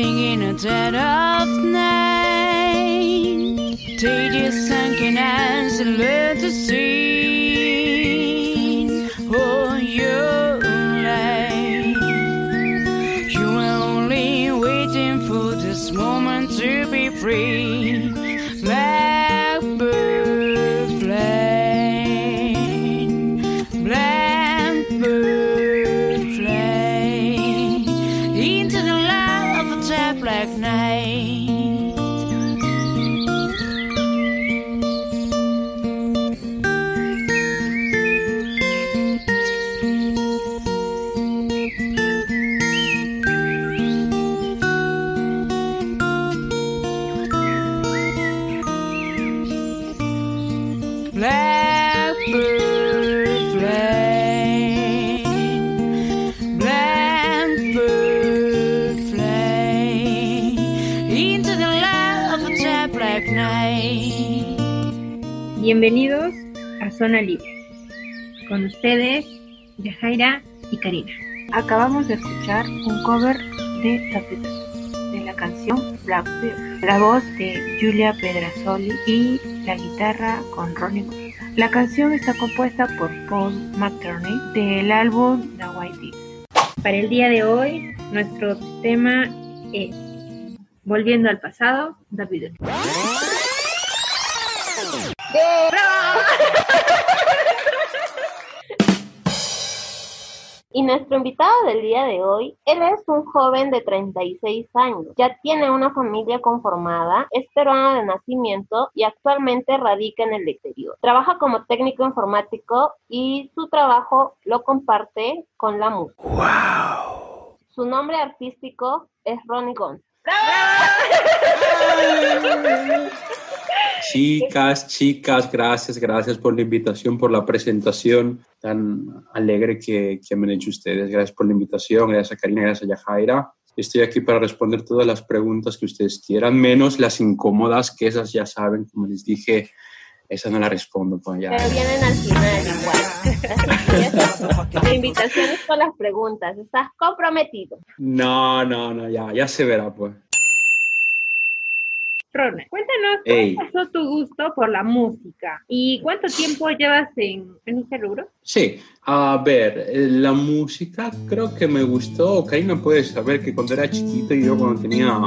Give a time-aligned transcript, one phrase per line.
[0.00, 2.00] singing at dead of night.
[4.40, 6.39] Your sunken eyes and learn
[30.58, 30.79] night.
[67.00, 67.66] Zona Libre.
[68.46, 69.24] Con ustedes,
[69.78, 71.10] Yajaira y Karina.
[71.54, 76.84] Acabamos de escuchar un cover de The Beatles, de la canción Blackbird.
[76.84, 81.56] La voz de Julia Pedrasoli y la guitarra con Ronnie Wood.
[81.56, 86.14] La canción está compuesta por Paul McCartney del álbum The White Deep.
[86.82, 89.24] Para el día de hoy, nuestro tema
[89.72, 89.96] es
[90.84, 92.58] Volviendo al pasado, The Beatles.
[100.72, 105.36] Y nuestro invitado del día de hoy, él es un joven de 36 años, ya
[105.42, 110.96] tiene una familia conformada, es peruano de nacimiento y actualmente radica en el exterior.
[111.00, 116.22] Trabaja como técnico informático y su trabajo lo comparte con la música.
[116.22, 117.56] Wow.
[117.70, 120.00] Su nombre artístico es Ronnie Gonz.
[124.00, 130.46] Chicas, chicas, gracias, gracias por la invitación, por la presentación tan alegre que, que me
[130.46, 131.10] han hecho ustedes.
[131.10, 133.52] Gracias por la invitación, gracias a Karina, gracias a Yajaira.
[133.76, 138.32] Estoy aquí para responder todas las preguntas que ustedes quieran, menos las incómodas, que esas
[138.32, 139.70] ya saben, como les dije,
[140.28, 141.20] esas no las respondo.
[141.22, 141.50] Pues ya.
[141.50, 143.00] Pero vienen al final igual.
[144.84, 146.56] La invitación es con las preguntas.
[146.56, 147.78] ¿Estás comprometido?
[147.98, 150.14] No, no, no, ya, ya se verá, pues.
[152.32, 153.54] Rona, cuéntanos cómo Ey.
[153.56, 158.28] pasó tu gusto por la música y cuánto tiempo llevas en, en este rubro.
[158.42, 162.44] Sí, a ver, eh, la música creo que me gustó.
[162.44, 165.20] Karina puede saber que cuando era chiquito, yo cuando tenía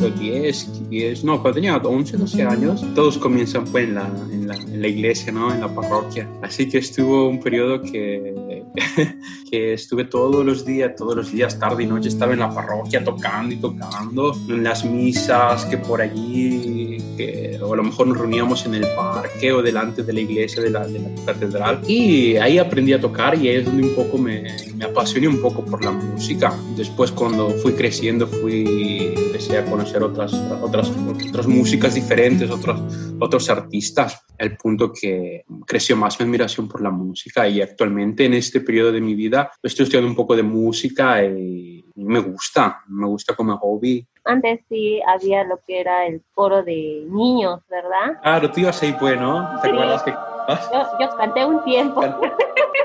[0.00, 4.46] eh, 10, 10, no, cuando tenía 11, 12 años, todos comienzan pues en la, en
[4.46, 5.52] la, en la iglesia, ¿no?
[5.52, 6.28] En la parroquia.
[6.42, 8.32] Así que estuvo un periodo que,
[9.50, 13.04] que estuve todos los días, todos los días, tarde y noche, estaba en la parroquia
[13.04, 18.18] tocando y tocando, en las misas que por allí, que, o a lo mejor nos
[18.18, 20.84] reuníamos en el parque o delante de la iglesia de la,
[21.24, 21.80] catedral.
[21.86, 24.44] Y ahí aprendí a tocar y ahí es donde un poco me,
[24.76, 26.52] me apasioné un poco por la música.
[26.76, 30.92] Después cuando fui creciendo fui, empecé conocer otras, otras,
[31.28, 32.80] otras músicas diferentes, otros,
[33.18, 38.34] otros artistas, al punto que creció más mi admiración por la música y actualmente en
[38.34, 43.06] este periodo de mi vida estoy estudiando un poco de música y me gusta, me
[43.06, 44.06] gusta como hobby.
[44.24, 48.18] Antes sí había lo que era el coro de niños, ¿verdad?
[48.22, 49.48] Claro, tú ibas ahí pues, ¿no?
[49.60, 49.74] ¿Te Sí.
[49.74, 52.02] acuerdas que Yo, yo canté un tiempo.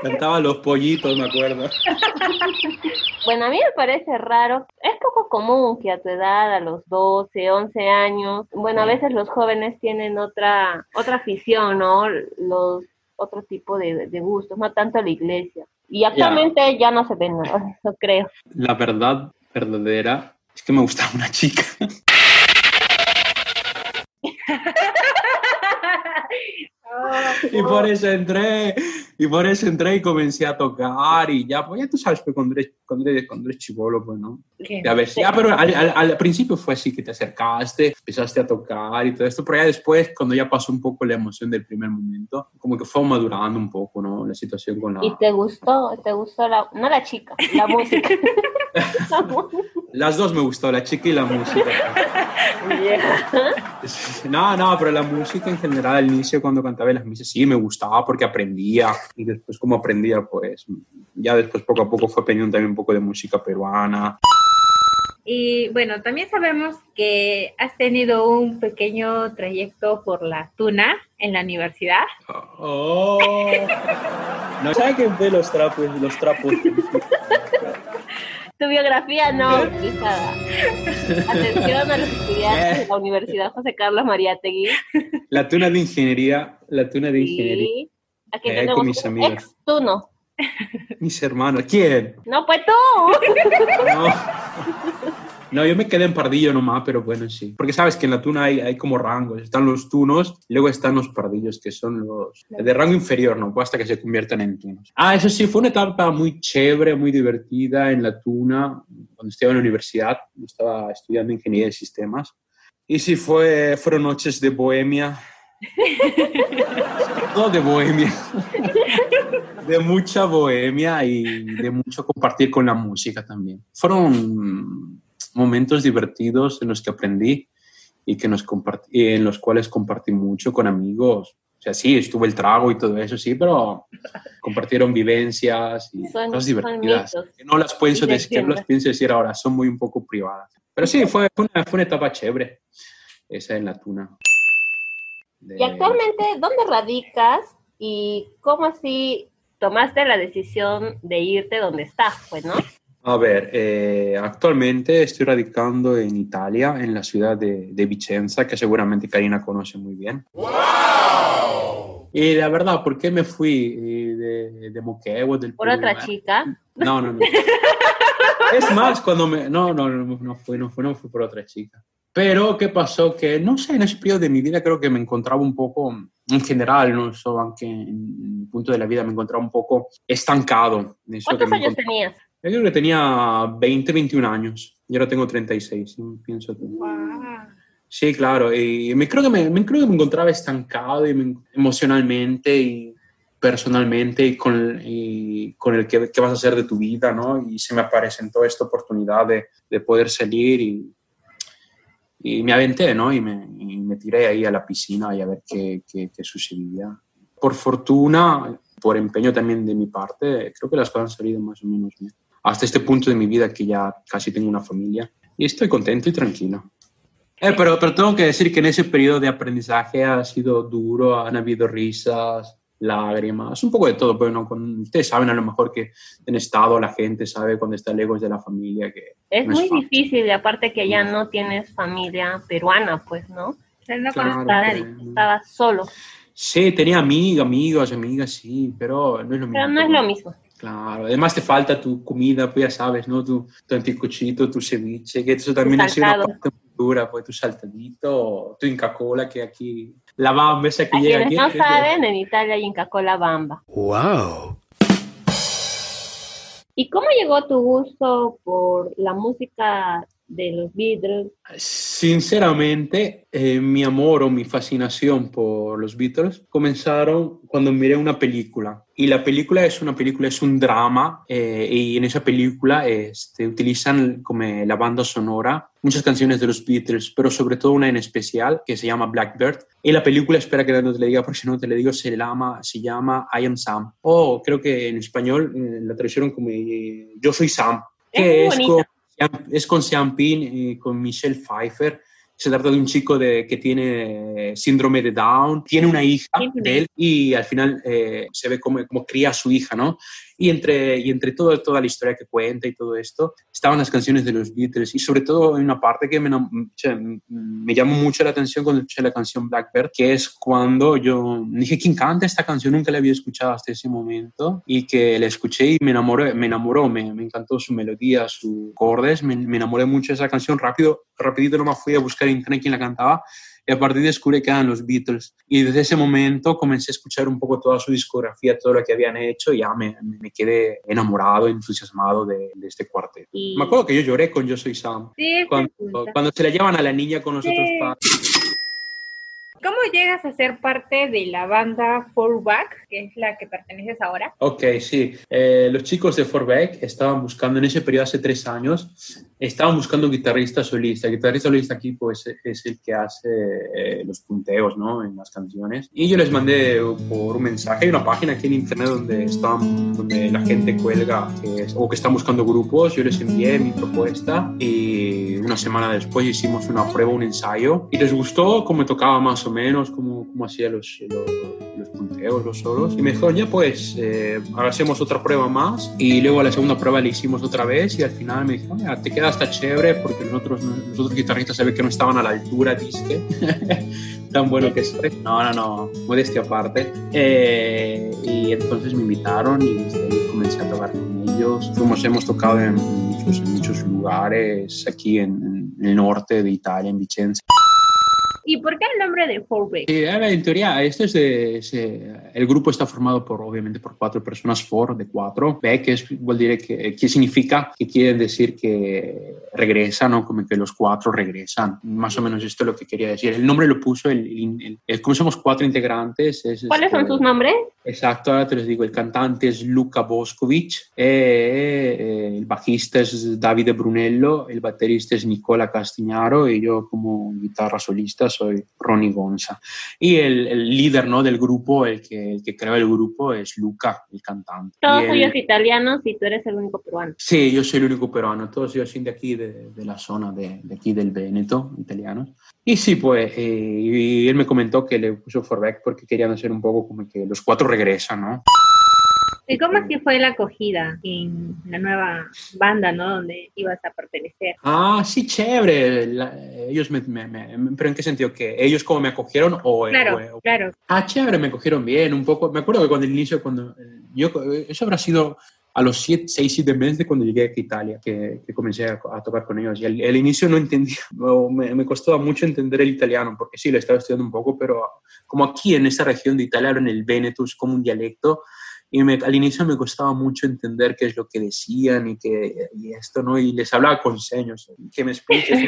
[0.02, 1.64] cantaba los pollitos, me acuerdo?
[3.26, 4.66] Bueno, a mí me parece raro.
[4.82, 9.12] Es poco común que a tu edad, a los 12, 11 años, bueno, a veces
[9.12, 12.08] los jóvenes tienen otra, otra afición, ¿no?
[12.38, 12.84] Los
[13.16, 15.66] otro tipo de, de gustos, no tanto la iglesia.
[15.90, 17.42] Y actualmente ya no se ven, ¿no?
[17.82, 18.26] no creo.
[18.54, 21.62] La verdad verdadera es que me gustaba una chica.
[27.52, 28.74] Y por eso entré,
[29.18, 32.34] y por eso entré y comencé a tocar y ya, pues ya tú sabes, pues
[32.34, 34.40] cuando eres, cuando eres, cuando eres chivolo, pues no.
[34.58, 38.46] Ya ves, ya, pero al, al, al principio fue así que te acercaste, empezaste a
[38.46, 41.64] tocar y todo esto, pero ya después, cuando ya pasó un poco la emoción del
[41.64, 44.26] primer momento, como que fue madurando un poco, ¿no?
[44.26, 45.04] La situación con la...
[45.04, 45.98] ¿Y te gustó?
[46.04, 48.08] ¿Te gustó la, no la chica, la música?
[49.92, 51.70] Las dos me gustó, la chica y la música.
[54.28, 57.46] No, no, pero la música en general al inicio cuando cantaba en las misas sí
[57.46, 60.66] me gustaba porque aprendía y después como aprendía pues
[61.14, 64.18] ya después poco a poco fue aprendiendo también un poco de música peruana.
[65.24, 71.42] Y bueno, también sabemos que has tenido un pequeño trayecto por la tuna en la
[71.42, 72.04] universidad.
[72.58, 73.48] Oh.
[74.62, 76.52] No saquen de los trapos, los trapos.
[78.60, 80.32] Tu biografía no autorizada.
[81.28, 84.68] Atención a los estudiantes de la Universidad José Carlos Mariátegui.
[85.30, 87.30] La tuna de ingeniería, la tuna de Sí.
[87.32, 87.86] ingeniería.
[88.32, 89.32] Aquí Eh, tenemos con mis amigos.
[89.32, 90.10] ex tuno.
[91.00, 92.16] Mis hermanos, ¿quién?
[92.26, 92.72] No, pues tú.
[93.94, 94.04] No.
[95.52, 97.54] No, yo me quedé en pardillo nomás, pero bueno, sí.
[97.56, 99.42] Porque sabes que en la tuna hay, hay como rangos.
[99.42, 103.52] Están los tunos, y luego están los pardillos, que son los de rango inferior, ¿no?
[103.60, 104.92] Hasta que se conviertan en tunos.
[104.94, 108.82] Ah, eso sí, fue una etapa muy chévere, muy divertida en la tuna,
[109.16, 110.18] cuando estaba en la universidad.
[110.44, 112.32] Estaba estudiando ingeniería de sistemas.
[112.86, 115.18] Y sí, fue, fueron noches de bohemia.
[117.34, 118.12] Todo de bohemia.
[119.66, 123.62] De mucha bohemia y de mucho compartir con la música también.
[123.72, 124.89] Fueron
[125.34, 127.48] momentos divertidos en los que aprendí
[128.04, 131.36] y que nos compartí, en los cuales compartí mucho con amigos.
[131.58, 133.86] O sea, sí, estuvo el trago y todo eso, sí, pero
[134.40, 137.14] compartieron vivencias y Son- cosas divertidas.
[137.36, 140.04] Que no las pienso decir, que no las pienso decir ahora, son muy un poco
[140.06, 140.50] privadas.
[140.72, 142.60] Pero sí, fue, fue, una, fue una etapa chévere,
[143.28, 144.16] esa en la tuna.
[145.40, 147.40] De- Y actualmente, ¿dónde radicas
[147.78, 149.28] y cómo así
[149.58, 152.14] tomaste la decisión de irte donde estás?
[152.30, 152.54] Pues, ¿no?
[153.02, 158.56] A ver, eh, actualmente estoy radicando en Italia, en la ciudad de, de Vicenza, que
[158.56, 160.26] seguramente Karina conoce muy bien.
[162.12, 165.78] Y la verdad, ¿por qué me fui eh, de, de Moquegua, del Por Perú?
[165.78, 166.44] otra Eh, chica.
[166.74, 167.20] No, no, no.
[168.56, 169.48] es más, cuando me...
[169.48, 171.82] No, no, no, no fue, no fue, no fue por otra chica.
[172.12, 173.14] Pero, ¿qué pasó?
[173.14, 175.96] Que, no sé, en ese periodo de mi vida creo que me encontraba un poco,
[176.26, 179.88] en general, no solo aunque en mi punto de la vida me encontraba un poco
[180.06, 180.98] estancado.
[181.08, 182.14] eso ¿Cuántos años tenías?
[182.42, 184.80] Yo creo que tenía 20, 21 años.
[184.88, 186.56] Y ahora tengo 36, sí, pienso.
[186.56, 186.64] que-
[187.88, 188.54] Sí, claro.
[188.54, 192.94] Y me creo que me, me creo que me encontraba estancado y me- emocionalmente y
[193.40, 197.44] personalmente y con, y con el que, qué vas a hacer de tu vida, ¿no?
[197.48, 200.94] Y se me presentó esta oportunidad de, de poder salir y,
[202.22, 203.12] y me aventé, ¿no?
[203.12, 206.22] Y me, y me tiré ahí a la piscina y a ver qué, qué, qué
[206.24, 206.96] sucedía.
[207.40, 211.62] Por fortuna, por empeño también de mi parte, creo que las cosas han salido más
[211.64, 212.12] o menos bien.
[212.42, 216.08] Hasta este punto de mi vida que ya casi tengo una familia y estoy contento
[216.08, 216.70] y tranquilo.
[217.42, 221.18] Eh, pero, pero tengo que decir que en ese periodo de aprendizaje ha sido duro,
[221.20, 224.16] han habido risas, lágrimas, un poco de todo.
[224.16, 225.92] Bueno, con, ustedes saben a lo mejor que
[226.26, 229.58] en estado la gente sabe cuando está lejos de la familia que Es no es
[229.60, 229.88] muy fácil.
[229.90, 233.56] difícil y aparte que ya no tienes familia peruana, pues, ¿no?
[233.88, 234.82] No Claro, conoces a nadie.
[234.84, 235.84] pero- Estabas solo.
[236.32, 239.52] Sí, tenía amigas, amigos, amigas, sí, pero no es lo mismo.
[239.52, 240.34] Pero no es lo mismo.
[240.60, 243.24] Claro, además te falta tu comida, pues ya sabes, ¿no?
[243.24, 247.24] Tu, tu anticuchito, tu ceviche, que eso también ha sido una parte muy dura, pues
[247.24, 251.56] tu saltadito, tu Inca Cola, que aquí, la bamba esa que A llega quienes aquí.
[251.56, 253.62] no saben, en Italia hay Inca Cola Bamba.
[253.68, 254.58] Wow.
[256.74, 261.32] ¿Y cómo llegó tu gusto por la música de los Beatles?
[261.56, 268.84] Sinceramente, eh, mi amor o mi fascinación por los Beatles comenzaron cuando miré una película.
[268.94, 273.46] Y la película es una película, es un drama, eh, y en esa película este,
[273.46, 277.96] utilizan como la banda sonora muchas canciones de los Beatles, pero sobre todo una en
[277.96, 279.58] especial que se llama Blackbird.
[279.82, 281.92] Y la película, espera que no te le diga, porque si no te le digo,
[281.92, 283.92] se llama, se llama I Am Sam.
[284.02, 286.50] O creo que en español eh, la tradujeron como
[287.18, 287.82] Yo Soy Sam,
[288.12, 288.86] Es que es.
[289.50, 292.00] Es con Sean Penn y con Michelle Pfeiffer.
[292.36, 296.78] Se trata de un chico de, que tiene síndrome de Down, tiene una hija de
[296.78, 299.98] él y al final eh, se ve cómo, cómo cría a su hija, ¿no?
[300.42, 303.90] Y entre, y entre todo, toda la historia que cuenta y todo esto, estaban las
[303.90, 304.94] canciones de los Beatles.
[304.94, 306.30] Y sobre todo hay una parte que me,
[307.28, 311.78] me llamó mucho la atención cuando escuché la canción Blackbird, que es cuando yo dije,
[311.78, 312.72] ¿quién canta esta canción?
[312.72, 314.62] Nunca la había escuchado hasta ese momento.
[314.66, 318.72] Y que la escuché y me enamoré, me enamoró, me, me encantó su melodía, sus
[318.72, 322.38] acordes, me, me enamoré mucho de esa canción, rápido, rapidito nomás fui a buscar en
[322.38, 323.22] internet quién la cantaba
[323.70, 325.32] y a partir descubrí que eran los Beatles.
[325.46, 328.92] Y desde ese momento comencé a escuchar un poco toda su discografía, todo lo que
[328.92, 333.28] habían hecho, y ya me, me quedé enamorado, entusiasmado de, de este cuarteto.
[333.32, 335.12] Y Me acuerdo que yo lloré con Yo Soy Sam.
[335.14, 335.70] Sí, Cuando,
[336.12, 337.54] cuando se la llevan a la niña con los Sí.
[339.62, 344.34] ¿Cómo llegas a ser parte de la banda Fallback, que es la que perteneces ahora?
[344.38, 345.14] Ok, sí.
[345.28, 350.06] Eh, los chicos de Forbeck estaban buscando en ese periodo hace tres años estaban buscando
[350.06, 351.08] un guitarrista solista.
[351.08, 353.28] El guitarrista solista aquí pues, es el que hace
[353.74, 355.02] eh, los punteos ¿no?
[355.02, 355.88] en las canciones.
[355.94, 356.78] Y yo les mandé
[357.08, 357.86] por un mensaje.
[357.86, 361.96] Hay una página aquí en internet donde, están, donde la gente cuelga que o que
[361.96, 362.94] están buscando grupos.
[362.94, 367.88] Yo les envié mi propuesta y una semana después hicimos una prueba, un ensayo.
[367.90, 371.26] Y les gustó cómo tocaba más o menos, cómo, cómo hacía los, los,
[371.78, 372.94] los, punteos, los solos.
[372.98, 375.94] Y mejor ya pues eh, hacemos otra prueba más.
[375.98, 378.76] Y luego a la segunda prueba le hicimos otra vez y al final me dijo,
[379.02, 382.18] te queda hasta chévere porque los otros, los otros guitarristas se ve que no estaban
[382.18, 383.20] a la altura, disque.
[384.32, 385.10] Tan bueno que soy.
[385.22, 386.92] No, no, no, modestia aparte.
[387.12, 391.70] Eh, y entonces me invitaron y desde ahí comencé a tocar con ellos.
[391.74, 396.90] Fuimos, hemos tocado en muchos, en muchos lugares aquí en, en el norte de Italia,
[396.90, 397.42] en Vicenza.
[398.44, 399.44] ¿Y por qué el nombre de?
[399.86, 401.60] Eh, en teoría, esto es de,
[402.34, 405.58] el grupo está formado por, obviamente, por cuatro personas, Four de cuatro.
[405.60, 407.72] Beck es, decir que, ¿qué significa?
[407.76, 410.24] Que quieren decir que regresan, ¿no?
[410.24, 411.78] Como que los cuatro regresan.
[411.82, 413.34] Más o menos esto es lo que quería decir.
[413.34, 416.44] El nombre lo puso, el, el, como somos cuatro integrantes.
[416.44, 417.54] Es, ¿Cuáles son sus nombres?
[417.84, 418.84] Exacto, ahora te los digo.
[418.84, 425.24] El cantante es Luca Boscovic, eh, eh, el bajista es Davide Brunello, el baterista es
[425.24, 429.58] Nicola Castignaro y yo como guitarra solista soy Ronnie Gonza.
[429.98, 431.22] Y el, el, líder ¿no?
[431.22, 434.76] del grupo, el que, el que creó el grupo, es Luca, el cantante.
[434.80, 437.14] Todos ellos italianos y tú eres el único peruano.
[437.16, 438.50] Sí, yo soy el único peruano.
[438.50, 442.28] Todos ellos son de aquí, de, de la zona de, de, aquí del Veneto, italianos.
[442.62, 446.52] Y sí, pues, eh, y él me comentó que le puso Forbeck porque querían hacer
[446.52, 448.42] un poco como que los cuatro regresan, ¿no?
[449.46, 453.16] ¿Y cómo así fue la acogida en la nueva banda, ¿no?
[453.16, 454.54] Donde ibas a pertenecer.
[454.62, 456.06] Ah, sí, chévere.
[456.06, 456.32] La,
[456.68, 458.32] ellos me, me, me, ¿Pero en qué sentido?
[458.32, 459.58] ¿Que ellos cómo me acogieron?
[459.64, 460.70] O, claro, o, claro.
[460.86, 462.52] Ah, chévere, me acogieron bien, un poco.
[462.52, 463.74] Me acuerdo que cuando el inicio, cuando
[464.14, 464.30] yo,
[464.68, 465.36] eso habrá sido
[465.72, 469.44] a los 6, 7 meses cuando llegué a Italia, que, que comencé a, a, tocar
[469.44, 469.78] con ellos.
[469.80, 470.96] Y al, el inicio no entendía,
[471.50, 474.82] me, me, costó mucho entender el italiano, porque sí, lo estaba estudiando un poco, pero
[475.26, 478.42] como aquí en esta región de Italia, en el Veneto, es como un dialecto,
[478.92, 482.68] y me, al inicio me costaba mucho entender qué es lo que decían y, que,
[482.74, 483.38] y esto, ¿no?
[483.38, 485.60] Y les hablaba con seños, que me expliques,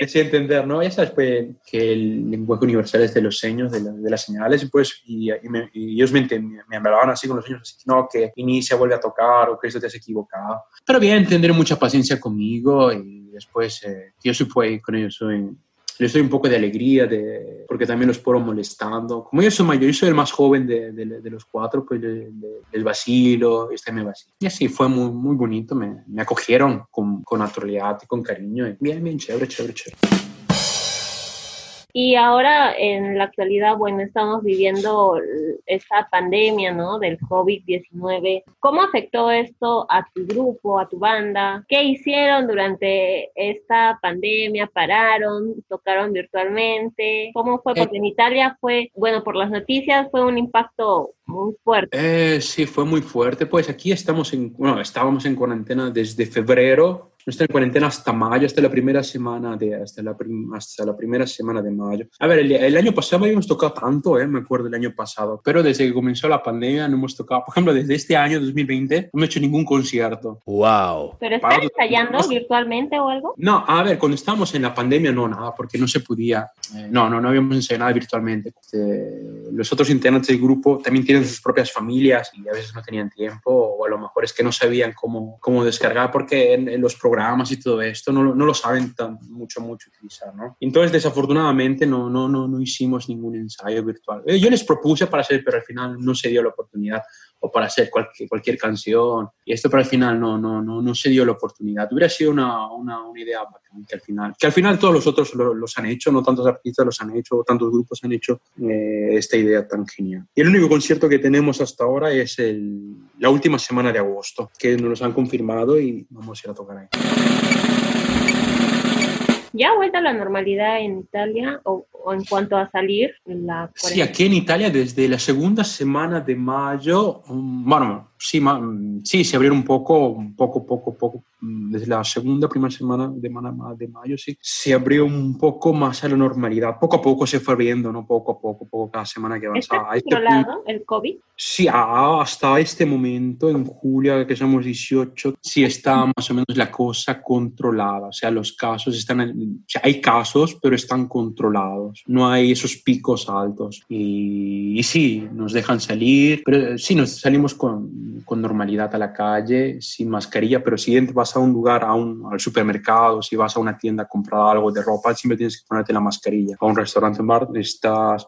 [0.00, 0.82] decía entender, ¿no?
[0.82, 4.24] Ya sabes pues, que el lenguaje universal es de los seños, de, la, de las
[4.24, 6.26] señales, pues, y, y, me, y ellos me,
[6.68, 9.58] me, hablaban así con los seños, así que no, que inicia, vuelve a tocar, o
[9.58, 10.62] que esto te has equivocado.
[10.84, 15.56] Pero bien, tener mucha paciencia conmigo, y después, eh, yo soy con ellos, soy
[15.98, 19.24] les doy un poco de alegría, de, porque también los puedo molestando.
[19.24, 22.00] Como yo soy mayor, yo soy el más joven de, de, de los cuatro, pues
[22.00, 24.34] del vacilo, este me vacilo.
[24.40, 28.68] Y así fue muy, muy bonito, me, me acogieron con, con, naturalidad y con cariño.
[28.68, 30.31] Y bien, bien, chévere, chévere, chévere.
[31.94, 35.20] Y ahora, en la actualidad, bueno, estamos viviendo
[35.66, 36.98] esta pandemia, ¿no?
[36.98, 38.44] Del COVID-19.
[38.60, 41.64] ¿Cómo afectó esto a tu grupo, a tu banda?
[41.68, 44.68] ¿Qué hicieron durante esta pandemia?
[44.68, 45.62] ¿Pararon?
[45.68, 47.30] ¿Tocaron virtualmente?
[47.34, 47.74] ¿Cómo fue?
[47.74, 51.96] Porque en Italia fue, bueno, por las noticias fue un impacto muy fuerte.
[52.36, 53.46] Eh, sí, fue muy fuerte.
[53.46, 58.46] Pues aquí estamos en, bueno, estábamos en cuarentena desde febrero está en cuarentena hasta mayo,
[58.46, 62.06] hasta la primera semana de, hasta la, prim, hasta la primera semana de mayo.
[62.18, 65.40] A ver, el, el, año pasado habíamos tocado tanto, eh, me acuerdo el año pasado,
[65.44, 69.10] pero desde que comenzó la pandemia no hemos tocado, por ejemplo, desde este año 2020
[69.12, 70.40] no hemos hecho ningún concierto.
[70.46, 71.16] Wow.
[71.20, 73.34] ¿Pero estás ensayando no, virtualmente o algo?
[73.36, 76.88] No, a ver, cuando estábamos en la pandemia no, nada, porque no se podía, eh,
[76.90, 78.54] no, no, no habíamos ensayado nada virtualmente.
[78.72, 82.82] Eh, los otros integrantes del grupo también tienen sus propias familias y a veces no
[82.82, 86.68] tenían tiempo o a lo mejor es que no sabían cómo, cómo descargar porque en,
[86.68, 87.11] en los programas
[87.50, 90.56] y todo esto no, no lo saben tan mucho, mucho utilizar, ¿no?
[90.60, 94.22] Entonces, desafortunadamente, no, no, no, no hicimos ningún ensayo virtual.
[94.26, 97.02] Yo les propuse para hacer, pero al final no se dio la oportunidad
[97.42, 99.28] o para hacer cualquier, cualquier canción.
[99.44, 101.92] Y esto, pero al final no, no, no, no se dio la oportunidad.
[101.92, 105.06] Hubiera sido una, una, una idea bacán que al final, que al final todos los
[105.06, 108.40] otros lo, los han hecho, no tantos artistas los han hecho, tantos grupos han hecho
[108.60, 110.26] eh, esta idea tan genial.
[110.34, 114.50] Y el único concierto que tenemos hasta ahora es el, la última semana de agosto,
[114.58, 117.71] que nos los han confirmado y vamos a ir a tocar ahí.
[119.52, 123.14] ¿Ya ha vuelto a la normalidad en Italia o, o, en cuanto a salir?
[123.24, 128.60] La sí, aquí en Italia desde la segunda semana de mayo, bueno, sí, ma,
[129.04, 133.28] sí, se abrieron un poco, un poco, poco, poco, desde la segunda, primera semana de,
[133.76, 136.78] de mayo, sí, se abrió un poco más a la normalidad.
[136.78, 138.06] Poco a poco se fue abriendo, ¿no?
[138.06, 139.96] Poco a poco, poco cada semana que avanzaba.
[139.96, 141.16] ¿Está controlado este el COVID?
[141.34, 146.70] Sí, hasta este momento, en julio, que somos 18, sí está más o menos la
[146.70, 148.08] cosa controlada.
[148.08, 152.04] O sea, los casos están o sea, hay casos, pero están controlados.
[152.06, 153.82] No hay esos picos altos.
[153.88, 159.12] Y, y sí, nos dejan salir, pero sí, nos salimos con, con, normalidad a la
[159.12, 163.56] calle, sin mascarilla, pero si vas a un lugar, a un, al supermercado, si vas
[163.56, 166.56] a una tienda a comprar algo de ropa, siempre tienes que ponerte la mascarilla.
[166.60, 168.26] A un restaurante, bar, estás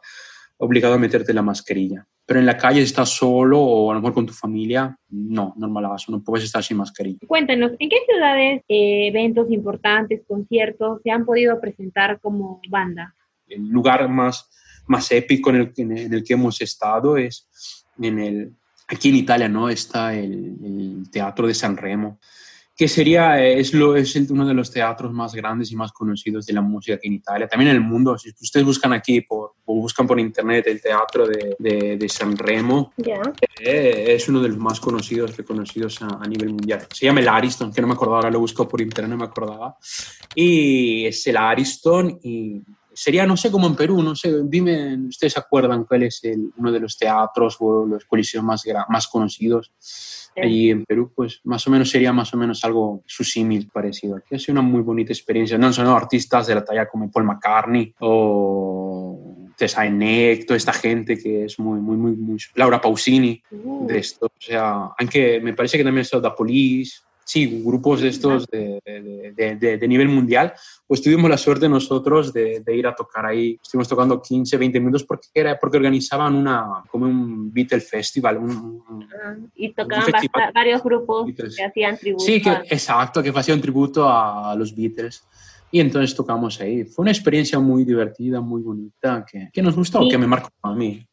[0.57, 2.07] obligado a meterte la mascarilla.
[2.27, 6.11] Pero en la calle, estás solo o a lo mejor con tu familia, no, normalazo,
[6.11, 7.19] no puedes estar sin mascarilla.
[7.27, 13.15] Cuéntanos, ¿en qué ciudades eh, eventos importantes, conciertos se han podido presentar como banda?
[13.47, 14.49] El lugar más,
[14.87, 17.47] más épico en el, en el que hemos estado es
[18.01, 18.53] en el,
[18.89, 19.69] aquí en Italia, ¿no?
[19.69, 22.19] Está el, el Teatro de San Remo
[22.77, 26.55] que sería, es, lo, es uno de los teatros más grandes y más conocidos de
[26.55, 28.19] la música aquí en Italia, también en el mundo.
[28.19, 32.37] Si ustedes buscan aquí por, o buscan por internet el teatro de, de, de San
[32.37, 36.87] Remo, eh, es uno de los más conocidos, reconocidos a, a, nivel mundial.
[36.93, 39.25] Se llama el Ariston, que no me acordaba, ahora lo busco por internet, no me
[39.25, 39.77] acordaba.
[40.35, 42.61] Y es el Ariston y
[42.95, 46.73] sería, no sé, como en Perú, no sé, dime, ¿ustedes acuerdan cuál es el, uno
[46.73, 49.73] de los teatros o los coliseos más, más conocidos?
[50.43, 54.17] allí en Perú, pues más o menos sería más o menos algo su símil parecido.
[54.17, 55.59] Aquí ha sido una muy bonita experiencia.
[55.59, 61.17] No son artistas de la talla como Paul McCartney o Tessa Neck, toda esta gente
[61.17, 62.39] que es muy, muy, muy, muy...
[62.55, 63.87] Laura Pausini, uh.
[63.87, 64.27] de esto.
[64.27, 68.47] O sea, aunque me parece que también ha estado The Police, sí, grupos de estos
[68.47, 70.53] de, de, de, de, nivel mundial,
[70.87, 73.59] pues tuvimos la suerte nosotros de, ir a tocar ahí.
[73.63, 78.39] Estuvimos tocando 15, 20 minutos porque, era, porque organizaban una, como un Beatle Festival.
[78.39, 78.83] Un,
[79.25, 80.13] ah, y tocaban
[80.55, 82.25] varios grupos que hacían tributo.
[82.25, 85.25] Sí, que, exacto, que hacían tributo a los Beatles.
[85.71, 86.85] Y entonces tocamos ahí.
[86.85, 90.73] Fue una experiencia muy divertida, muy bonita, que, que nos gustó, que me marcó a
[90.73, 91.05] mí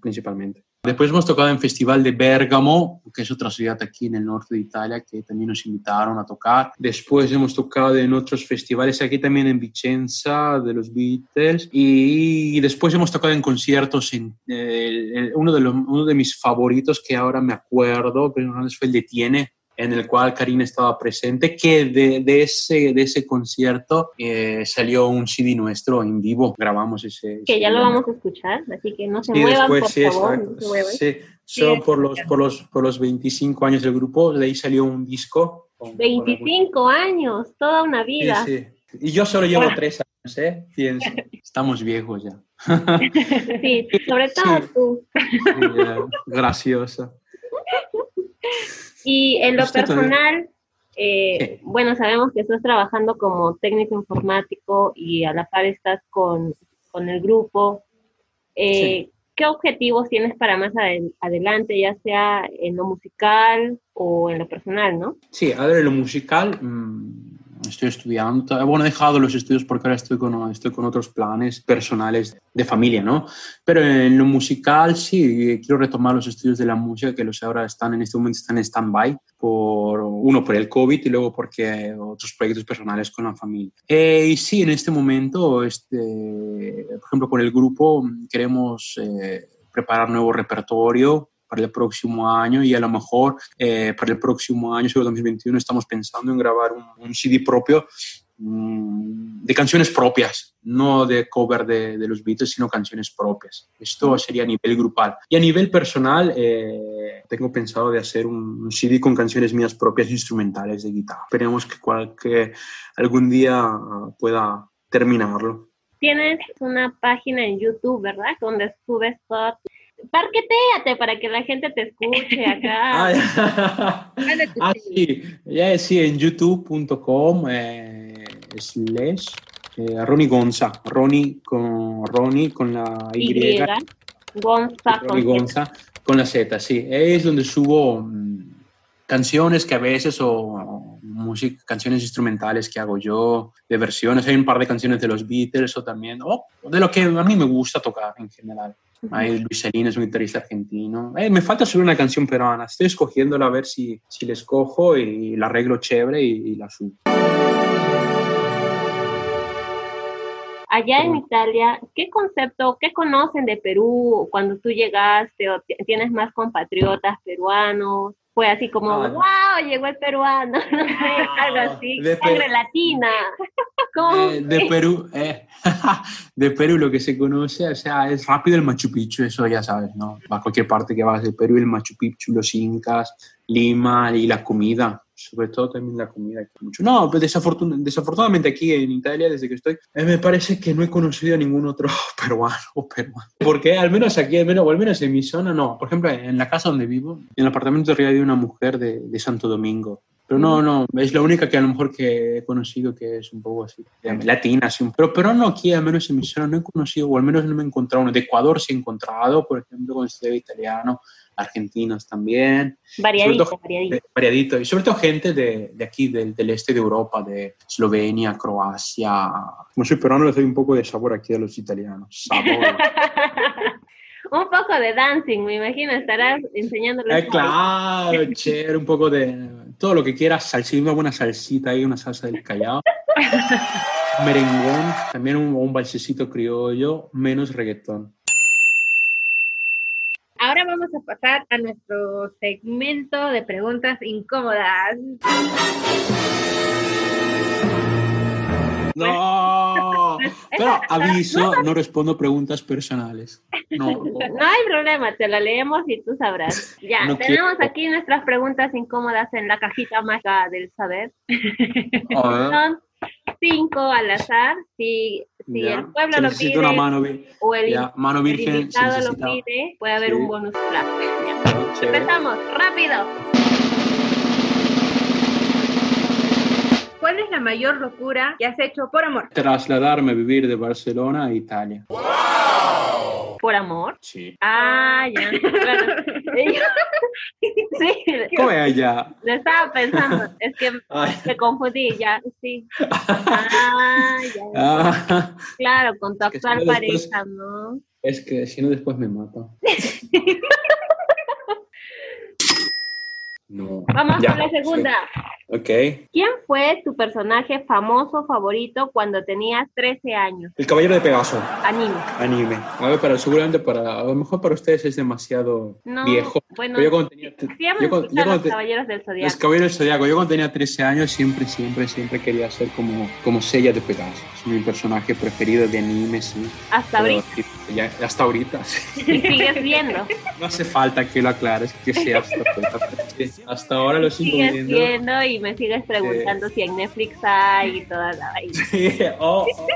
[0.00, 0.64] principalmente.
[0.86, 4.54] Después hemos tocado en Festival de Bérgamo, que es otra ciudad aquí en el norte
[4.54, 6.72] de Italia, que también nos invitaron a tocar.
[6.78, 11.68] Después hemos tocado en otros festivales, aquí también en Vicenza, de los Beatles.
[11.72, 17.02] Y después hemos tocado en conciertos, en, eh, uno, de los, uno de mis favoritos
[17.06, 18.46] que ahora me acuerdo, que
[18.78, 23.02] fue el de Tiene, en el cual Karina estaba presente, que de, de ese, de
[23.02, 27.42] ese concierto eh, salió un CD nuestro en vivo, grabamos ese...
[27.44, 30.38] Que ya lo vamos a escuchar, así que no se muevan, por sí, favor.
[30.38, 34.54] No sí, solo por, los, por, los, por los 25 años del grupo, de ahí
[34.54, 35.68] salió un disco.
[35.78, 38.44] 25 años, toda una vida.
[38.46, 38.98] Sí, sí.
[39.00, 40.66] Y yo solo llevo tres años, ¿eh?
[40.74, 41.10] Pienso.
[41.32, 42.40] Estamos viejos ya.
[43.60, 45.06] sí, sobre todo tú.
[46.26, 47.12] graciosa.
[49.08, 50.50] Y en lo personal,
[50.96, 56.54] eh, bueno, sabemos que estás trabajando como técnico informático y a la par estás con,
[56.90, 57.84] con el grupo.
[58.56, 60.72] Eh, ¿Qué objetivos tienes para más
[61.20, 65.16] adelante, ya sea en lo musical o en lo personal, no?
[65.30, 67.35] Sí, a ver, en lo musical, mmm,
[67.68, 68.66] estoy estudiando.
[68.66, 72.64] Bueno, he dejado los estudios porque ahora estoy con, estoy con otros planes personales de
[72.64, 73.26] familia, ¿no?
[73.64, 77.64] Pero en lo musical sí, quiero retomar los estudios de la música que los ahora
[77.64, 81.94] están en este momento están en stand-by, por, uno por el COVID y luego porque
[81.98, 83.72] otros proyectos personales con la familia.
[83.86, 90.08] Eh, y sí, en este momento, este, por ejemplo, con el grupo queremos eh, preparar
[90.08, 94.88] nuevo repertorio para el próximo año y a lo mejor eh, para el próximo año,
[94.88, 97.86] sobre 2021, estamos pensando en grabar un, un CD propio
[98.38, 103.70] mmm, de canciones propias, no de cover de, de, los Beatles, sino canciones propias.
[103.78, 105.16] Esto sería a nivel grupal.
[105.28, 109.74] Y a nivel personal, eh, tengo pensado de hacer un, un, CD con canciones mías
[109.74, 111.22] propias instrumentales de guitarra.
[111.30, 112.52] Esperemos que,
[112.96, 113.70] algún día
[114.18, 115.68] pueda terminarlo.
[115.98, 118.34] Tienes una página en YouTube, ¿verdad?
[118.40, 119.75] Donde subes toda tu
[120.10, 123.08] parquetéate para que la gente te escuche acá.
[123.08, 124.12] ah,
[124.60, 128.24] ah sí, ya sí, en youtube.com eh,
[128.58, 129.28] slash
[129.76, 133.58] eh, Ronnie Gonza, Ronnie con, Ronnie con la Y, y
[134.40, 138.54] Gonza, Ronnie con, Gonza con la Z, sí, es donde subo mmm,
[139.06, 144.44] canciones que a veces o música, canciones instrumentales que hago yo, de versiones, hay un
[144.44, 147.44] par de canciones de los Beatles o también, o de lo que a mí me
[147.44, 148.74] gusta tocar en general.
[149.10, 151.12] Hay Luis Selín es un guitarrista argentino.
[151.16, 152.64] Eh, me falta subir una canción peruana.
[152.64, 156.68] Estoy escogiéndola a ver si, si la escojo y la arreglo chévere y, y la
[156.70, 156.92] subo.
[160.68, 166.34] Allá en Italia, ¿qué concepto, qué conocen de Perú cuando tú llegaste o tienes más
[166.34, 168.14] compatriotas peruanos?
[168.36, 173.08] Fue así como, ah, wow, llegó el peruano, no sé, algo así, de sangre latina.
[174.14, 175.46] Eh, de Perú, eh,
[176.36, 179.62] de Perú lo que se conoce, o sea, es rápido el Machu Picchu, eso ya
[179.62, 180.18] sabes, ¿no?
[180.28, 183.14] A cualquier parte que vas de Perú, el Machu Picchu, los incas,
[183.46, 185.02] Lima y la comida.
[185.16, 186.44] Sobre todo también la comida.
[186.44, 186.82] que mucho.
[186.82, 190.90] No, desafortun- desafortunadamente aquí en Italia, desde que estoy, eh, me parece que no he
[190.90, 191.88] conocido a ningún otro
[192.22, 193.30] peruano o peruano.
[193.38, 195.76] Porque al menos aquí, al menos, o al menos en mi zona, no.
[195.78, 198.78] Por ejemplo, en la casa donde vivo, en el apartamento de arriba hay una mujer
[198.78, 200.02] de, de Santo Domingo.
[200.28, 203.32] Pero no, no, es la única que a lo mejor que he conocido que es
[203.32, 204.84] un poco así, latina, así.
[204.96, 207.44] Pero, pero no aquí, al menos en mi zona, no he conocido, o al menos
[207.44, 208.10] no me he encontrado uno.
[208.10, 211.00] De Ecuador sí he encontrado, por ejemplo, con estudiaba italiano,
[211.36, 212.76] argentinos también.
[212.98, 213.96] Variadito, todo- variadito.
[213.96, 214.58] Eh, variadito.
[214.60, 219.30] Y sobre todo gente de, de aquí, del, del este de Europa, de Eslovenia, Croacia.
[219.72, 222.24] Como soy peruano, le doy un poco de sabor aquí a los italianos.
[222.28, 222.44] Sabor.
[224.28, 227.16] Un poco de dancing, me imagino, estarás enseñándoles.
[227.16, 231.84] Eh, claro, chévere, un poco de todo lo que quieras, salsita, una buena salsita ahí,
[231.84, 232.80] una salsa del callao.
[234.24, 238.14] Merengón, también un, un balsecito criollo, menos reggaetón.
[240.38, 244.96] Ahora vamos a pasar a nuestro segmento de preguntas incómodas.
[248.94, 249.95] No,
[250.56, 253.42] pero aviso, no respondo preguntas personales.
[253.70, 256.76] No, No hay problema, te la leemos y tú sabrás.
[256.80, 257.46] Ya, tenemos quiero.
[257.60, 261.12] aquí nuestras preguntas incómodas en la cajita mágica del saber.
[262.12, 262.80] Son
[263.40, 264.56] cinco al azar.
[264.76, 265.74] Si, si ya.
[265.74, 267.02] el pueblo lo pide una mano,
[267.40, 268.46] o el, ya, mano el virgen.
[268.72, 270.14] se invitado lo pide, puede haber Sí.
[270.16, 270.86] un bonus track.
[271.78, 271.98] Chévere.
[271.98, 273.35] Empezamos, rápido.
[277.06, 279.28] ¿Cuál es la mayor locura que has hecho por amor?
[279.32, 281.86] Trasladarme a vivir de Barcelona a Italia.
[283.40, 283.96] Por amor.
[284.00, 284.36] Sí.
[284.40, 285.30] Ah, ya.
[285.40, 286.02] Claro.
[287.78, 288.04] sí,
[288.36, 289.14] ¿Cómo es allá?
[289.22, 290.24] lo estaba pensando.
[290.40, 291.14] Es que Ay.
[291.24, 292.66] me confundí, ya, sí.
[292.98, 294.42] Ah, ya.
[294.56, 297.80] Ah, Claro, con tu Es que si actual después- pareja, ¿no?
[298.02, 299.48] es que si no después me mato.
[303.48, 303.84] No.
[303.94, 304.92] Vamos Ya, con la segunda.
[305.14, 305.20] sí.
[305.48, 305.64] Ok.
[306.12, 310.52] ¿Quién fue tu personaje famoso favorito cuando tenías 13 años?
[310.56, 311.40] El caballero de Pegaso.
[311.62, 311.94] Anime.
[312.18, 312.56] Anime.
[312.80, 314.00] A ver, pero seguramente para.
[314.00, 316.40] A lo mejor para ustedes es demasiado No, viejo.
[316.56, 317.30] bueno, yo cuando tenía.
[317.38, 317.46] sí
[317.80, 319.38] yo cuando- yo cuando los Caballeros del Los Zodiaco.
[319.38, 320.06] Caballeros del Zodiaco.
[320.08, 324.24] Yo cuando tenía 13 años siempre, siempre, siempre quería ser como, como Seiya de Pegaso.
[324.34, 326.50] Es mi personaje preferido de anime, sí.
[326.72, 327.48] Hasta Pero, ahorita.
[327.74, 329.00] Ya- hasta ahorita, sí.
[329.06, 330.06] Y sigues viendo.
[330.40, 332.22] No hace falta que lo aclares, que sea
[333.46, 334.78] hasta ahora lo sigo Sigues viendo.
[334.78, 338.64] viendo y me sigues preguntando si en Netflix hay y toda la vaina.
[338.70, 339.66] Sí, oh, oh.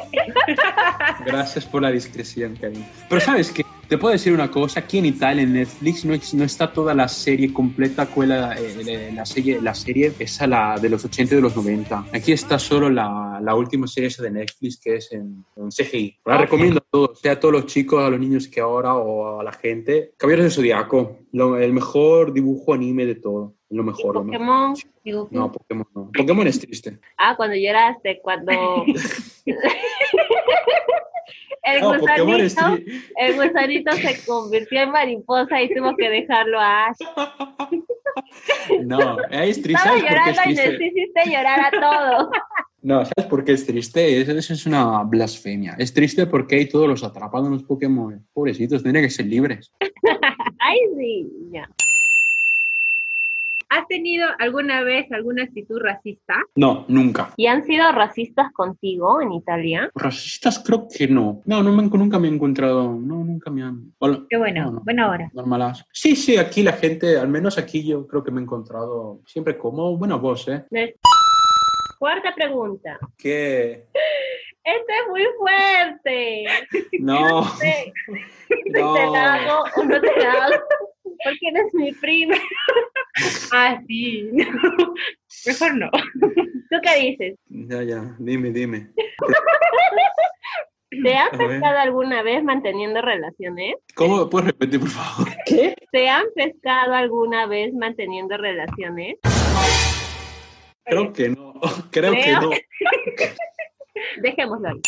[1.25, 2.85] Gracias por la discreción, Karim.
[3.09, 6.45] Pero sabes que te puedo decir una cosa, aquí en Italia en Netflix no, no
[6.45, 11.05] está toda la serie completa, cuela, eh, la, serie, la serie esa la de los
[11.05, 12.07] 80 y de los 90.
[12.15, 16.19] Aquí está solo la, la última serie esa de Netflix que es en, en CGI.
[16.25, 16.41] La Ok.
[16.43, 19.45] recomiendo a todos, sea a todos los chicos, a los niños que ahora o a
[19.45, 20.13] la gente.
[20.17, 23.55] Caballeros del Zodiaco, lo- el mejor dibujo anime de todo.
[23.71, 24.15] Lo mejor.
[24.15, 24.39] lo mejor.
[24.39, 24.75] Pokémon.
[25.05, 26.11] digo, No, Pokémon no.
[26.17, 26.99] Pokémon es triste.
[27.19, 28.53] Ah, cuando lloraste, cuando...
[31.63, 33.03] el, No, gusanito, triste.
[33.17, 36.97] el gusanito se convirtió en mariposa y tuvo que dejarlo a Ash.
[38.85, 39.73] No, es triste.
[39.73, 42.29] Estaba ¿Sabes por qué es llorando y nos hiciste llorar a todos.
[42.83, 44.21] No, ¿sabes por qué es triste?
[44.21, 45.77] Eso, eso es una blasfemia.
[45.79, 48.27] Es triste porque hay todos los atrapados en los Pokémon.
[48.33, 49.71] Pobrecitos, tendrían que ser libres.
[50.59, 51.69] Ay, sí, ya.
[53.73, 56.35] ¿Has tenido alguna vez alguna actitud racista?
[56.57, 57.33] No, nunca.
[57.37, 59.89] ¿Y han sido racistas contigo en Italia?
[59.95, 61.41] Racistas creo que no.
[61.47, 62.93] No, no me, nunca me he encontrado.
[62.93, 63.93] No, nunca me han.
[63.99, 64.25] Hola.
[64.29, 64.81] Qué bueno, No, no.
[64.81, 65.31] buena hora.
[65.35, 65.85] Normalas.
[65.93, 69.57] Sí, sí, aquí la gente, al menos aquí yo creo que me he encontrado siempre
[69.57, 70.65] como buena voz, ¿eh?
[71.99, 72.99] Cuarta pregunta.
[73.17, 73.87] Que
[74.65, 76.45] Este es muy fuerte.
[76.99, 77.93] no, Sí.
[78.73, 78.95] no.
[78.95, 80.55] ¿Te la hago no te la hago?
[81.25, 82.37] Porque eres mi prima.
[83.53, 84.31] Ah, sí.
[85.47, 85.91] Mejor no.
[85.91, 87.39] ¿Tú qué dices?
[87.49, 88.89] Ya, ya, dime, dime.
[91.03, 93.75] ¿Te han pescado alguna vez manteniendo relaciones?
[93.97, 95.29] ¿Cómo puedes repetir, por favor?
[95.45, 95.75] ¿Qué?
[95.91, 99.17] ¿Te han pescado alguna vez manteniendo relaciones?
[100.85, 101.55] Creo que no.
[101.91, 102.41] Creo que Creo.
[102.43, 102.51] no.
[104.23, 104.81] Dejémoslo ahí.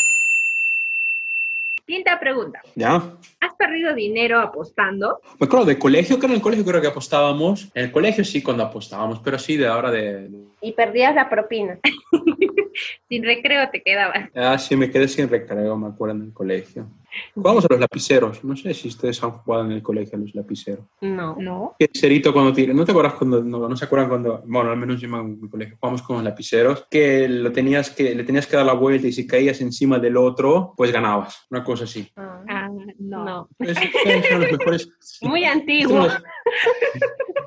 [1.93, 2.63] Quinta pregunta.
[2.75, 3.03] ¿Ya?
[3.41, 5.21] ¿Has perdido dinero apostando?
[5.39, 7.69] Me acuerdo de colegio, que en el colegio creo que apostábamos.
[7.75, 10.31] En el colegio sí cuando apostábamos, pero sí de ahora de...
[10.63, 11.79] Y perdías la propina.
[13.09, 14.31] Sin recreo te quedabas.
[14.35, 16.89] Ah, sí, me quedé sin recreo, me acuerdo, en el colegio.
[17.35, 18.43] Jugamos a los lapiceros.
[18.43, 20.87] No sé si ustedes han jugado en el colegio a los lapiceros.
[21.03, 21.37] No.
[21.39, 21.77] No.
[21.79, 22.73] Que cerito cuando tira.
[22.73, 25.49] ¿No te acuerdas cuando, no, no se acuerdan cuando, bueno, al menos yo en mi
[25.49, 29.07] colegio jugamos con los lapiceros, que, lo tenías que le tenías que dar la vuelta
[29.07, 31.47] y si caías encima del otro, pues ganabas.
[31.51, 32.11] Una cosa así.
[32.17, 32.62] Ah, Ah,
[32.99, 33.25] no.
[33.25, 33.49] no.
[33.59, 33.79] Es-
[34.29, 34.89] son los mejores.
[35.23, 35.91] Muy antiguo.
[35.95, 36.23] Son los-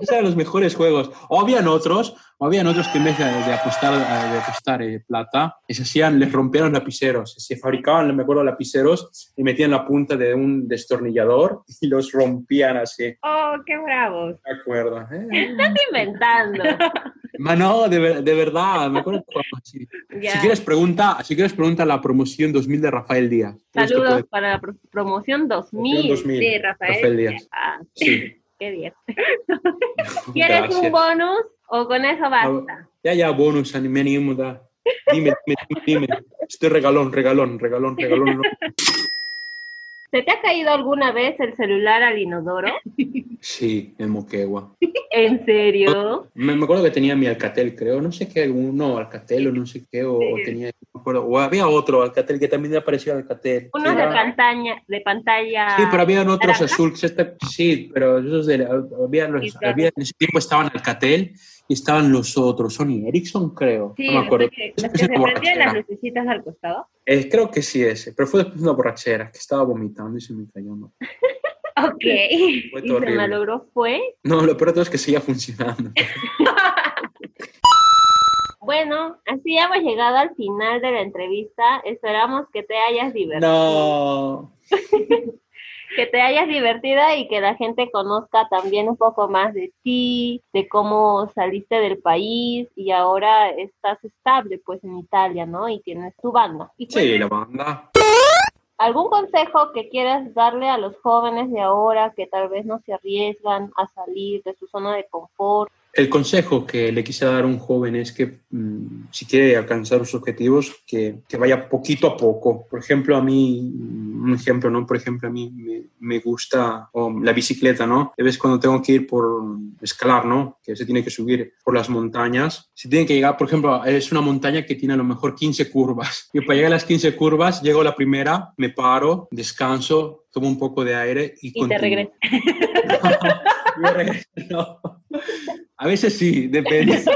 [0.02, 1.10] Esos eran los mejores juegos.
[1.30, 4.82] O habían otros, o habían otros que en vez de, de apostar, eh, de apostar
[4.82, 7.34] eh, plata, les hacían, les rompieron lapiceros.
[7.38, 12.76] Se fabricaban, me acuerdo, lapiceros y metían la punta de un destornillador y los rompían
[12.78, 13.16] así.
[13.24, 14.36] Oh, qué bravos.
[14.46, 15.02] Me acuerdo.
[15.12, 15.28] ¿eh?
[15.32, 16.64] Estás inventando.
[17.40, 19.24] Ma no, de, ver- de verdad, me acuerdo.
[19.64, 19.88] Si
[20.40, 23.56] quieres pregunta, si quieres pregunta la promoción 2000 de Rafael Díaz.
[23.74, 25.92] Saludos puede- para la pro- promoción 2000.
[25.94, 26.40] promoción 2000.
[26.40, 26.94] Sí, Rafael.
[26.96, 27.48] Rafael Díaz.
[27.52, 28.36] Ah, Sí.
[28.60, 28.94] qué bien.
[30.34, 30.82] ¿Quieres Gracias.
[30.82, 32.88] un bonus o con eso basta?
[33.04, 34.62] Ya, ya, bonus, me animo, da.
[35.12, 36.08] Dime, dime, dime, dime.
[36.48, 38.42] Estoy regalón, regalón, regalón, regalón.
[40.16, 42.70] ¿Se te ha caído alguna vez el celular al inodoro?
[43.42, 44.74] Sí, el Moquegua.
[45.12, 46.30] ¿En serio?
[46.34, 49.68] Me, me acuerdo que tenía mi Alcatel, creo, no sé qué, no, Alcatel o no
[49.68, 52.72] sé qué, o, o tenía, no acuerdo, o había otro Alcatel que también
[53.14, 53.70] al Alcatel.
[53.74, 55.78] Uno Sí, de pantalla, de pantalla.
[55.78, 57.04] Sí, pero habían otros azules.
[57.04, 58.66] este- Sí, pero esos de,
[59.32, 61.34] los, había- en ese tiempo estaban Alcatel
[61.68, 63.94] y estaban los otros, Sony Ericsson, creo.
[63.98, 64.50] Sí, no me acuerdo.
[64.50, 66.88] que, se prendían las lucecitas al costado.
[67.06, 70.22] Eh, creo que sí ese, pero fue después de una borrachera, que estaba vomitando y
[70.22, 70.76] se me cayó.
[70.76, 70.94] ¿no?
[71.78, 72.06] Ok.
[72.06, 73.18] Y se horrible.
[73.18, 74.00] malogró fue.
[74.24, 75.92] No, lo peor de todo es que seguía funcionando.
[78.66, 81.84] Bueno, así hemos llegado al final de la entrevista.
[81.86, 83.48] Esperamos que te hayas divertido.
[83.48, 84.54] No.
[85.96, 90.42] Que te hayas divertido y que la gente conozca también un poco más de ti,
[90.52, 95.70] de cómo saliste del país y ahora estás estable pues en Italia, ¿no?
[95.70, 96.72] Y tienes tu banda.
[96.78, 97.92] Y Sí, la banda.
[98.78, 102.94] ¿Algún consejo que quieras darle a los jóvenes de ahora que tal vez no se
[102.94, 105.72] arriesgan a salir de su zona de confort?
[105.96, 110.00] El consejo que le quise dar a un joven es que mm, si quiere alcanzar
[110.00, 112.68] sus objetivos, que, que vaya poquito a poco.
[112.70, 114.86] Por ejemplo, a mí, mm, un ejemplo, ¿no?
[114.86, 118.12] Por ejemplo, a mí me, me gusta o la bicicleta, ¿no?
[118.18, 119.42] A veces cuando tengo que ir por
[119.82, 120.60] escalar, ¿no?
[120.62, 122.70] Que se tiene que subir por las montañas.
[122.74, 125.72] Se tiene que llegar, por ejemplo, es una montaña que tiene a lo mejor 15
[125.72, 126.30] curvas.
[126.34, 130.50] Y para llegar a las 15 curvas, llego a la primera, me paro, descanso, tomo
[130.50, 131.82] un poco de aire y, Y te continúo.
[131.82, 132.14] regresas.
[133.82, 134.82] Yo regreso, no.
[135.78, 137.04] A veces sí, depende.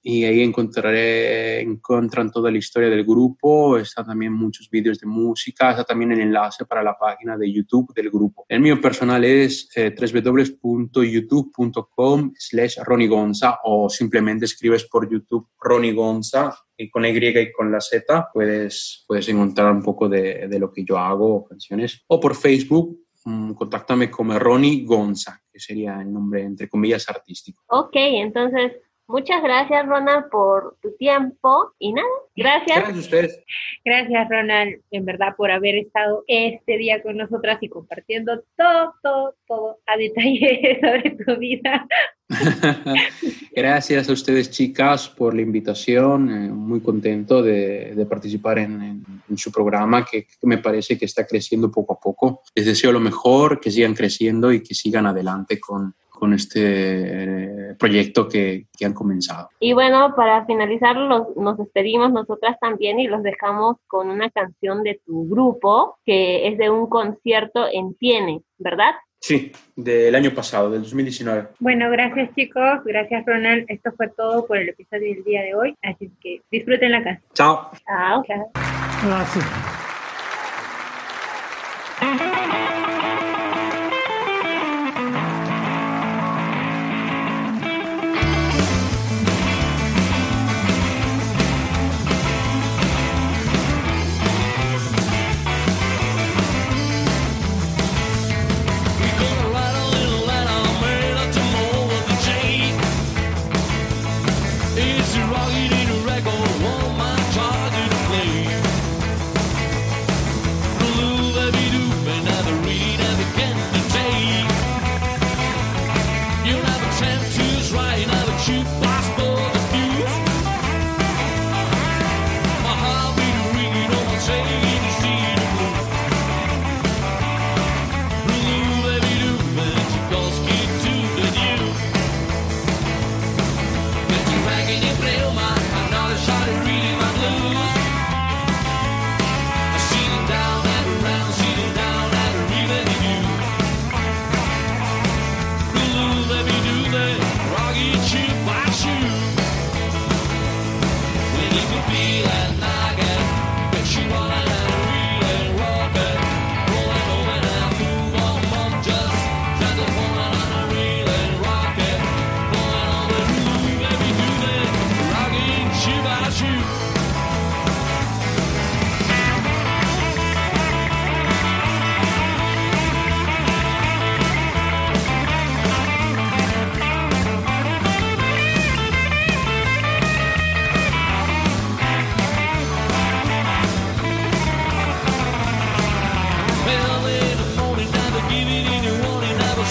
[0.00, 5.70] Y ahí encontraré, encuentran toda la historia del grupo, están también muchos vídeos de música,
[5.70, 8.46] está también el enlace para la página de YouTube del grupo.
[8.48, 15.92] El mío personal es eh, www.youtube.com slash Ronnie Gonza o simplemente escribes por YouTube Ronnie
[15.92, 20.58] Gonza y con Y y con la Z puedes, puedes encontrar un poco de, de
[20.58, 22.02] lo que yo hago, canciones.
[22.06, 22.98] O por Facebook,
[23.54, 27.62] contáctame como Ronnie Gonza, que sería el nombre entre comillas artístico.
[27.68, 28.72] Ok, entonces,
[29.08, 31.72] muchas gracias, Ronald, por tu tiempo.
[31.78, 32.76] Y nada, gracias.
[32.78, 33.40] Gracias a ustedes.
[33.84, 39.34] Gracias, Ronald, en verdad, por haber estado este día con nosotras y compartiendo todo, todo,
[39.48, 41.86] todo a detalle sobre tu vida.
[43.52, 46.28] Gracias a ustedes, chicas, por la invitación.
[46.30, 50.96] Eh, muy contento de, de participar en, en- en su programa, que, que me parece
[50.96, 52.40] que está creciendo poco a poco.
[52.54, 56.60] Les deseo lo mejor, que sigan creciendo y que sigan adelante con, con este
[57.70, 59.48] eh, proyecto que, que han comenzado.
[59.60, 64.82] Y bueno, para finalizar, los- nos despedimos nosotras también y los dejamos con una canción
[64.82, 68.92] de tu grupo, que es de un concierto en Tiene, ¿verdad?
[69.20, 71.48] Sí, del año pasado, del 2019.
[71.58, 73.64] Bueno, gracias chicos, gracias Ronald.
[73.68, 77.28] Esto fue todo por el episodio del día de hoy, así que disfruten la canción.
[77.34, 77.70] Chao.
[77.84, 78.22] Chao.
[78.24, 78.50] Chao.
[79.06, 79.46] Gracias.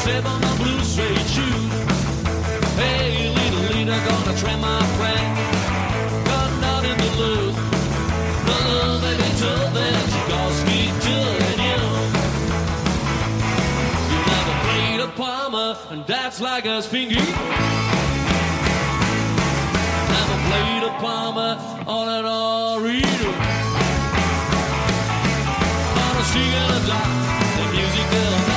[0.07, 1.73] Step on my blue suede shoes.
[2.81, 5.29] Hey, little leader, gonna trim my friend.
[6.29, 7.55] Got nothing to lose.
[8.47, 11.81] The love they been told that she calls me doing you.
[14.11, 17.25] You never played a palmer, and that's like a spingy.
[20.15, 21.53] Never played a palmer
[21.95, 23.31] on an Aretha.
[26.03, 28.56] On a in the dark.